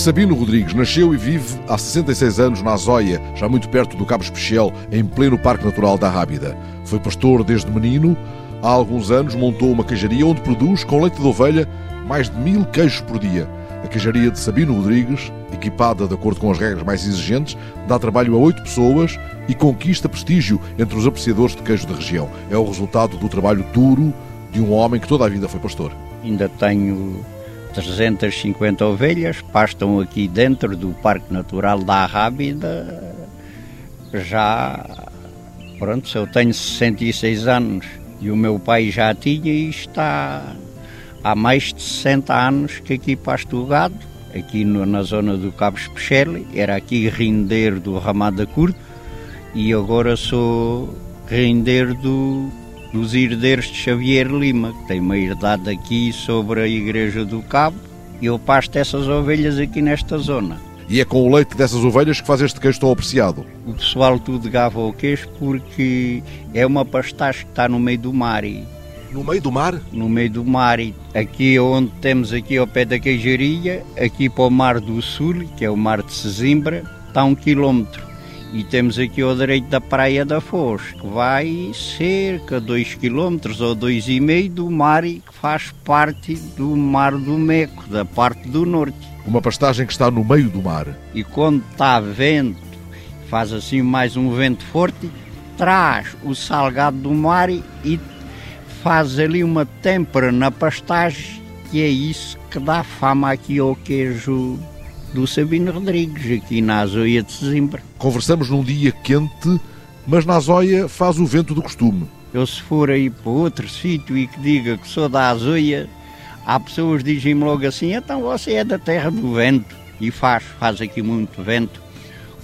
Sabino 0.00 0.34
Rodrigues 0.34 0.72
nasceu 0.72 1.12
e 1.12 1.16
vive 1.18 1.60
há 1.68 1.76
66 1.76 2.40
anos 2.40 2.62
na 2.62 2.72
Azóia, 2.72 3.20
já 3.34 3.46
muito 3.46 3.68
perto 3.68 3.98
do 3.98 4.06
Cabo 4.06 4.24
Especial, 4.24 4.72
em 4.90 5.04
pleno 5.04 5.38
Parque 5.38 5.62
Natural 5.62 5.98
da 5.98 6.08
Rábida. 6.08 6.56
Foi 6.86 6.98
pastor 6.98 7.44
desde 7.44 7.70
menino. 7.70 8.16
Há 8.62 8.68
alguns 8.70 9.10
anos 9.10 9.34
montou 9.34 9.70
uma 9.70 9.84
queijaria 9.84 10.26
onde 10.26 10.40
produz, 10.40 10.84
com 10.84 11.02
leite 11.02 11.20
de 11.20 11.26
ovelha, 11.26 11.68
mais 12.06 12.30
de 12.30 12.38
mil 12.38 12.64
queijos 12.64 13.02
por 13.02 13.18
dia. 13.18 13.46
A 13.84 13.88
queijaria 13.88 14.30
de 14.30 14.38
Sabino 14.38 14.74
Rodrigues, 14.74 15.30
equipada 15.52 16.08
de 16.08 16.14
acordo 16.14 16.40
com 16.40 16.50
as 16.50 16.58
regras 16.58 16.82
mais 16.82 17.06
exigentes, 17.06 17.54
dá 17.86 17.98
trabalho 17.98 18.34
a 18.36 18.38
oito 18.38 18.62
pessoas 18.62 19.20
e 19.48 19.54
conquista 19.54 20.08
prestígio 20.08 20.58
entre 20.78 20.96
os 20.96 21.06
apreciadores 21.06 21.54
de 21.54 21.62
queijo 21.62 21.86
da 21.86 21.96
região. 21.96 22.26
É 22.50 22.56
o 22.56 22.64
resultado 22.64 23.18
do 23.18 23.28
trabalho 23.28 23.66
duro 23.74 24.14
de 24.50 24.62
um 24.62 24.72
homem 24.72 24.98
que 24.98 25.06
toda 25.06 25.26
a 25.26 25.28
vida 25.28 25.46
foi 25.46 25.60
pastor. 25.60 25.92
Ainda 26.24 26.48
tenho 26.48 27.22
350 27.70 28.84
ovelhas, 28.84 29.40
pastam 29.52 30.00
aqui 30.00 30.28
dentro 30.28 30.76
do 30.76 30.90
Parque 31.02 31.32
Natural 31.32 31.78
da 31.82 32.06
Rábida. 32.06 33.14
Já, 34.12 35.08
pronto, 35.78 36.10
eu 36.16 36.26
tenho 36.26 36.52
66 36.52 37.46
anos 37.46 37.86
e 38.20 38.30
o 38.30 38.36
meu 38.36 38.58
pai 38.58 38.90
já 38.90 39.14
tinha 39.14 39.52
e 39.52 39.70
está 39.70 40.54
há 41.22 41.34
mais 41.34 41.72
de 41.72 41.80
60 41.82 42.34
anos 42.34 42.78
que 42.80 42.94
aqui 42.94 43.16
pasto 43.16 43.62
o 43.62 43.66
gado, 43.66 43.96
aqui 44.34 44.64
no, 44.64 44.84
na 44.84 45.02
zona 45.02 45.36
do 45.36 45.52
Cabo 45.52 45.78
Especial, 45.78 46.34
era 46.54 46.76
aqui 46.76 47.08
render 47.08 47.78
do 47.78 47.98
Ramada 47.98 48.46
Curto 48.46 48.78
e 49.54 49.72
agora 49.72 50.16
sou 50.16 50.94
render 51.26 51.94
do 51.94 52.50
dos 52.92 53.14
herdeiros 53.14 53.66
de 53.66 53.74
Xavier 53.74 54.26
Lima, 54.26 54.72
que 54.72 54.88
tem 54.88 55.00
uma 55.00 55.16
herdade 55.16 55.70
aqui 55.70 56.12
sobre 56.12 56.60
a 56.60 56.68
Igreja 56.68 57.24
do 57.24 57.42
Cabo, 57.42 57.76
e 58.20 58.26
eu 58.26 58.38
pasto 58.38 58.76
essas 58.76 59.08
ovelhas 59.08 59.58
aqui 59.58 59.80
nesta 59.80 60.18
zona. 60.18 60.60
E 60.88 61.00
é 61.00 61.04
com 61.04 61.22
o 61.22 61.34
leite 61.34 61.56
dessas 61.56 61.84
ovelhas 61.84 62.20
que 62.20 62.26
faz 62.26 62.40
este 62.40 62.60
queijo 62.60 62.80
tão 62.80 62.90
apreciado? 62.90 63.46
O 63.64 63.72
pessoal 63.74 64.18
tudo 64.18 64.50
gava 64.50 64.80
o 64.80 64.92
queijo 64.92 65.28
porque 65.38 66.22
é 66.52 66.66
uma 66.66 66.84
pastagem 66.84 67.44
que 67.44 67.50
está 67.50 67.68
no 67.68 67.78
meio 67.78 67.98
do 67.98 68.12
mar. 68.12 68.44
E 68.44 68.66
no 69.12 69.24
meio 69.24 69.40
do 69.40 69.52
mar? 69.52 69.80
No 69.92 70.08
meio 70.08 70.30
do 70.30 70.44
mar. 70.44 70.80
E 70.80 70.94
aqui 71.14 71.58
onde 71.58 71.90
temos 72.00 72.32
aqui 72.32 72.56
ao 72.56 72.66
pé 72.66 72.84
da 72.84 72.98
queijaria, 72.98 73.84
aqui 73.96 74.28
para 74.28 74.44
o 74.44 74.50
Mar 74.50 74.80
do 74.80 75.00
Sul, 75.00 75.46
que 75.56 75.64
é 75.64 75.70
o 75.70 75.76
Mar 75.76 76.02
de 76.02 76.12
Sesimbra, 76.12 76.84
está 77.08 77.24
um 77.24 77.34
quilómetro. 77.34 78.09
E 78.52 78.64
temos 78.64 78.98
aqui 78.98 79.22
ao 79.22 79.36
direito 79.36 79.68
da 79.68 79.80
Praia 79.80 80.24
da 80.24 80.40
Foz, 80.40 80.82
que 81.00 81.06
vai 81.06 81.70
cerca 81.72 82.60
de 82.60 82.66
2 82.66 82.94
km 82.96 83.38
ou 83.60 83.76
2,5 83.76 84.50
do 84.50 84.68
mar 84.68 85.04
e 85.04 85.20
que 85.20 85.32
faz 85.32 85.72
parte 85.84 86.34
do 86.56 86.76
Mar 86.76 87.12
do 87.12 87.38
Meco, 87.38 87.86
da 87.88 88.04
parte 88.04 88.48
do 88.48 88.66
norte. 88.66 88.98
Uma 89.24 89.40
pastagem 89.40 89.86
que 89.86 89.92
está 89.92 90.10
no 90.10 90.24
meio 90.24 90.50
do 90.50 90.60
mar. 90.60 90.88
E 91.14 91.22
quando 91.22 91.62
está 91.70 92.00
vento, 92.00 92.60
faz 93.28 93.52
assim 93.52 93.82
mais 93.82 94.16
um 94.16 94.34
vento 94.34 94.64
forte, 94.64 95.08
traz 95.56 96.16
o 96.24 96.34
salgado 96.34 96.96
do 96.96 97.14
mar 97.14 97.48
e 97.50 98.00
faz 98.82 99.16
ali 99.20 99.44
uma 99.44 99.64
têmpera 99.64 100.32
na 100.32 100.50
pastagem, 100.50 101.40
que 101.70 101.80
é 101.80 101.88
isso 101.88 102.36
que 102.50 102.58
dá 102.58 102.82
fama 102.82 103.30
aqui 103.30 103.60
ao 103.60 103.76
queijo 103.76 104.58
do 105.12 105.26
Sabino 105.26 105.72
Rodrigues, 105.72 106.40
aqui 106.42 106.60
na 106.60 106.80
Azóia 106.80 107.22
de 107.22 107.32
Sesimbra. 107.32 107.82
Conversamos 107.98 108.48
num 108.48 108.62
dia 108.62 108.92
quente, 108.92 109.60
mas 110.06 110.24
na 110.24 110.36
Azóia 110.36 110.88
faz 110.88 111.18
o 111.18 111.26
vento 111.26 111.54
do 111.54 111.62
costume. 111.62 112.08
Eu 112.32 112.46
se 112.46 112.62
for 112.62 112.90
aí 112.90 113.10
para 113.10 113.30
outro 113.30 113.68
sítio 113.68 114.16
e 114.16 114.26
que 114.26 114.40
diga 114.40 114.78
que 114.78 114.86
sou 114.86 115.08
da 115.08 115.30
Azóia, 115.30 115.88
há 116.46 116.60
pessoas 116.60 117.02
que 117.02 117.14
dizem-me 117.14 117.42
logo 117.42 117.66
assim, 117.66 117.92
então 117.92 118.22
você 118.22 118.54
é 118.54 118.64
da 118.64 118.78
terra 118.78 119.10
do 119.10 119.34
vento. 119.34 119.74
E 120.00 120.10
faz, 120.10 120.44
faz 120.58 120.80
aqui 120.80 121.02
muito 121.02 121.42
vento. 121.42 121.82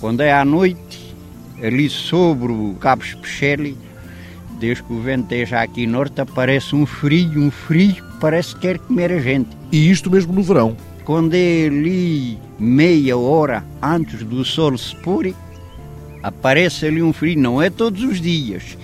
Quando 0.00 0.20
é 0.20 0.32
à 0.32 0.44
noite, 0.44 1.14
ali 1.62 1.88
sobre 1.88 2.52
o 2.52 2.76
Cabo 2.80 3.02
Especiali, 3.02 3.78
desde 4.58 4.82
que 4.82 4.92
o 4.92 5.00
vento 5.00 5.22
esteja 5.22 5.62
aqui 5.62 5.86
norte, 5.86 6.20
aparece 6.20 6.74
um 6.74 6.84
frio, 6.84 7.41
um 7.41 7.50
frio, 7.50 8.04
parece 8.20 8.54
que 8.54 8.62
quer 8.62 8.78
comer 8.78 9.12
a 9.12 9.20
gente. 9.20 9.50
E 9.70 9.91
isto 9.91 10.10
mesmo 10.10 10.32
no 10.32 10.42
verão? 10.42 10.76
Quando 11.06 11.34
ali 11.34 12.36
meia 12.58 13.16
hora 13.16 13.64
antes 13.80 14.24
do 14.24 14.44
sol 14.44 14.76
se 14.76 14.94
pôr, 14.96 15.32
aparece 16.20 16.84
ali 16.84 17.00
um 17.00 17.12
frio, 17.12 17.38
não 17.38 17.62
é 17.62 17.70
todos 17.70 18.02
os 18.02 18.20
dias, 18.20 18.76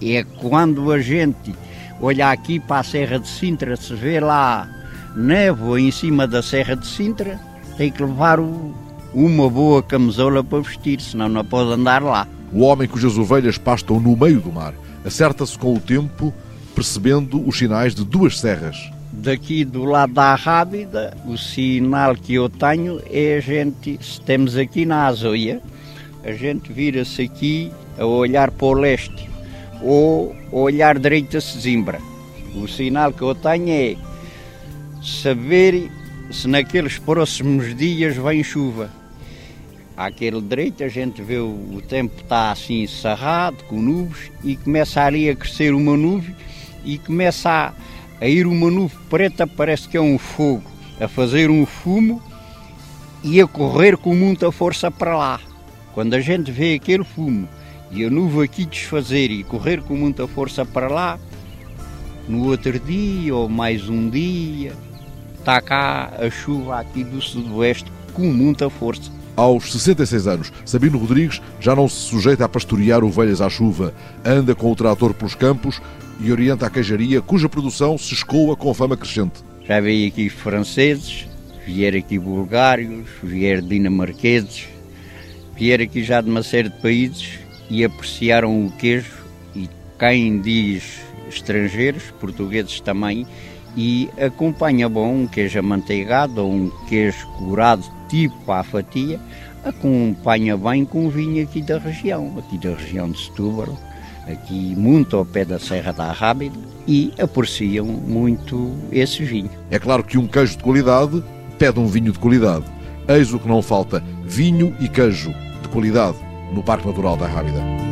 é 0.00 0.22
quando 0.40 0.92
a 0.92 1.00
gente 1.00 1.52
olha 2.00 2.30
aqui 2.30 2.60
para 2.60 2.78
a 2.78 2.84
Serra 2.84 3.18
de 3.18 3.26
Sintra, 3.26 3.76
se 3.76 3.92
vê 3.96 4.20
lá 4.20 4.68
névoa 5.16 5.80
em 5.80 5.90
cima 5.90 6.24
da 6.24 6.40
Serra 6.40 6.76
de 6.76 6.86
Sintra, 6.86 7.40
tem 7.76 7.90
que 7.90 8.00
levar 8.00 8.38
o, 8.38 8.72
uma 9.12 9.50
boa 9.50 9.82
camisola 9.82 10.44
para 10.44 10.60
vestir, 10.60 11.00
senão 11.00 11.28
não 11.28 11.44
pode 11.44 11.72
andar 11.72 12.00
lá. 12.00 12.28
O 12.52 12.60
homem 12.60 12.86
cujas 12.86 13.18
ovelhas 13.18 13.58
pastam 13.58 13.98
no 13.98 14.16
meio 14.16 14.40
do 14.40 14.52
mar 14.52 14.72
acerta-se 15.04 15.58
com 15.58 15.74
o 15.74 15.80
tempo, 15.80 16.32
percebendo 16.74 17.44
os 17.46 17.58
sinais 17.58 17.92
de 17.92 18.04
duas 18.04 18.38
serras 18.38 18.95
daqui 19.16 19.64
do 19.64 19.84
lado 19.84 20.12
da 20.12 20.34
Rábida, 20.34 21.16
o 21.26 21.38
sinal 21.38 22.14
que 22.14 22.34
eu 22.34 22.48
tenho 22.48 23.00
é 23.10 23.36
a 23.36 23.40
gente, 23.40 23.98
estamos 23.98 24.56
aqui 24.56 24.84
na 24.84 25.06
Azoia, 25.06 25.62
a 26.22 26.32
gente 26.32 26.70
vira-se 26.72 27.22
aqui 27.22 27.72
a 27.98 28.04
olhar 28.04 28.50
para 28.50 28.66
o 28.66 28.72
leste 28.74 29.28
ou 29.82 30.36
olhar 30.52 30.98
direito 30.98 31.36
a 31.36 31.40
Sesimbra. 31.40 31.98
O 32.54 32.68
sinal 32.68 33.12
que 33.12 33.22
eu 33.22 33.34
tenho 33.34 33.70
é 33.70 33.96
saber 35.02 35.90
se 36.30 36.46
naqueles 36.46 36.98
próximos 36.98 37.74
dias 37.74 38.16
vem 38.16 38.44
chuva. 38.44 38.90
Àquele 39.96 40.42
direito 40.42 40.84
a 40.84 40.88
gente 40.88 41.22
vê 41.22 41.38
o, 41.38 41.48
o 41.72 41.80
tempo 41.80 42.20
está 42.20 42.50
assim 42.50 42.86
cerrado, 42.86 43.64
com 43.64 43.80
nuvens, 43.80 44.30
e 44.44 44.56
começa 44.56 45.00
ali 45.02 45.30
a 45.30 45.34
crescer 45.34 45.72
uma 45.72 45.96
nuvem 45.96 46.36
e 46.84 46.98
começa 46.98 47.50
a 47.50 47.85
a 48.20 48.26
ir 48.26 48.46
uma 48.46 48.70
nuvem 48.70 48.98
preta, 49.10 49.46
parece 49.46 49.88
que 49.88 49.96
é 49.96 50.00
um 50.00 50.18
fogo, 50.18 50.64
a 51.00 51.06
fazer 51.08 51.50
um 51.50 51.66
fumo 51.66 52.22
e 53.22 53.40
a 53.40 53.46
correr 53.46 53.96
com 53.96 54.14
muita 54.14 54.50
força 54.50 54.90
para 54.90 55.16
lá. 55.16 55.40
Quando 55.94 56.14
a 56.14 56.20
gente 56.20 56.50
vê 56.50 56.74
aquele 56.74 57.04
fumo 57.04 57.48
e 57.90 58.04
a 58.04 58.10
nuvem 58.10 58.44
aqui 58.44 58.64
desfazer 58.64 59.30
e 59.30 59.44
correr 59.44 59.82
com 59.82 59.96
muita 59.96 60.26
força 60.26 60.64
para 60.64 60.88
lá, 60.88 61.18
no 62.28 62.46
outro 62.48 62.78
dia 62.78 63.34
ou 63.34 63.48
mais 63.48 63.88
um 63.88 64.08
dia, 64.08 64.72
está 65.38 65.60
cá 65.60 66.12
a 66.18 66.28
chuva 66.28 66.80
aqui 66.80 67.04
do 67.04 67.20
sudoeste 67.20 67.90
com 68.12 68.32
muita 68.32 68.68
força. 68.68 69.10
Aos 69.36 69.70
66 69.70 70.26
anos, 70.26 70.52
Sabino 70.64 70.96
Rodrigues 70.96 71.42
já 71.60 71.76
não 71.76 71.86
se 71.86 71.96
sujeita 71.96 72.46
a 72.46 72.48
pastorear 72.48 73.04
ovelhas 73.04 73.42
à 73.42 73.50
chuva, 73.50 73.92
anda 74.24 74.54
com 74.54 74.72
o 74.72 74.74
trator 74.74 75.12
pelos 75.12 75.34
campos 75.34 75.78
e 76.18 76.32
orienta 76.32 76.66
a 76.66 76.70
queijaria, 76.70 77.20
cuja 77.20 77.46
produção 77.46 77.98
se 77.98 78.14
escoa 78.14 78.56
com 78.56 78.72
fama 78.72 78.96
crescente. 78.96 79.44
Já 79.66 79.78
veio 79.78 80.08
aqui 80.08 80.30
franceses, 80.30 81.28
vieram 81.66 81.98
aqui 81.98 82.18
bulgários, 82.18 83.06
vieram 83.22 83.68
dinamarqueses, 83.68 84.68
vieram 85.54 85.84
aqui 85.84 86.02
já 86.02 86.22
de 86.22 86.30
uma 86.30 86.42
série 86.42 86.70
de 86.70 86.80
países 86.80 87.38
e 87.68 87.84
apreciaram 87.84 88.64
o 88.64 88.70
queijo 88.72 89.12
e 89.54 89.68
quem 89.98 90.40
diz 90.40 91.00
estrangeiros, 91.28 92.04
portugueses 92.18 92.80
também, 92.80 93.26
e 93.76 94.08
acompanha 94.18 94.88
bom 94.88 95.24
um 95.24 95.26
queijo 95.26 95.58
amanteigado 95.58 96.42
ou 96.42 96.50
um 96.50 96.70
queijo 96.88 97.26
curado 97.36 97.95
tipo 98.08 98.50
à 98.50 98.62
fatia, 98.62 99.20
acompanha 99.64 100.56
bem 100.56 100.84
com 100.84 101.08
vinho 101.08 101.42
aqui 101.42 101.62
da 101.62 101.78
região, 101.78 102.32
aqui 102.38 102.58
da 102.58 102.74
região 102.74 103.10
de 103.10 103.18
Setúbal, 103.18 103.76
aqui 104.26 104.74
muito 104.76 105.16
ao 105.16 105.24
pé 105.24 105.44
da 105.44 105.58
Serra 105.58 105.92
da 105.92 106.12
Rábida 106.12 106.56
e 106.86 107.12
apreciam 107.20 107.86
muito 107.86 108.72
esse 108.92 109.24
vinho. 109.24 109.50
É 109.70 109.78
claro 109.78 110.04
que 110.04 110.18
um 110.18 110.26
queijo 110.26 110.56
de 110.56 110.62
qualidade 110.62 111.22
pede 111.58 111.80
um 111.80 111.86
vinho 111.86 112.12
de 112.12 112.18
qualidade. 112.18 112.64
Eis 113.08 113.32
o 113.32 113.38
que 113.38 113.48
não 113.48 113.62
falta: 113.62 114.02
vinho 114.24 114.74
e 114.80 114.88
queijo 114.88 115.32
de 115.62 115.68
qualidade 115.68 116.16
no 116.52 116.62
Parque 116.62 116.86
Natural 116.86 117.16
da 117.16 117.26
Rábida. 117.26 117.85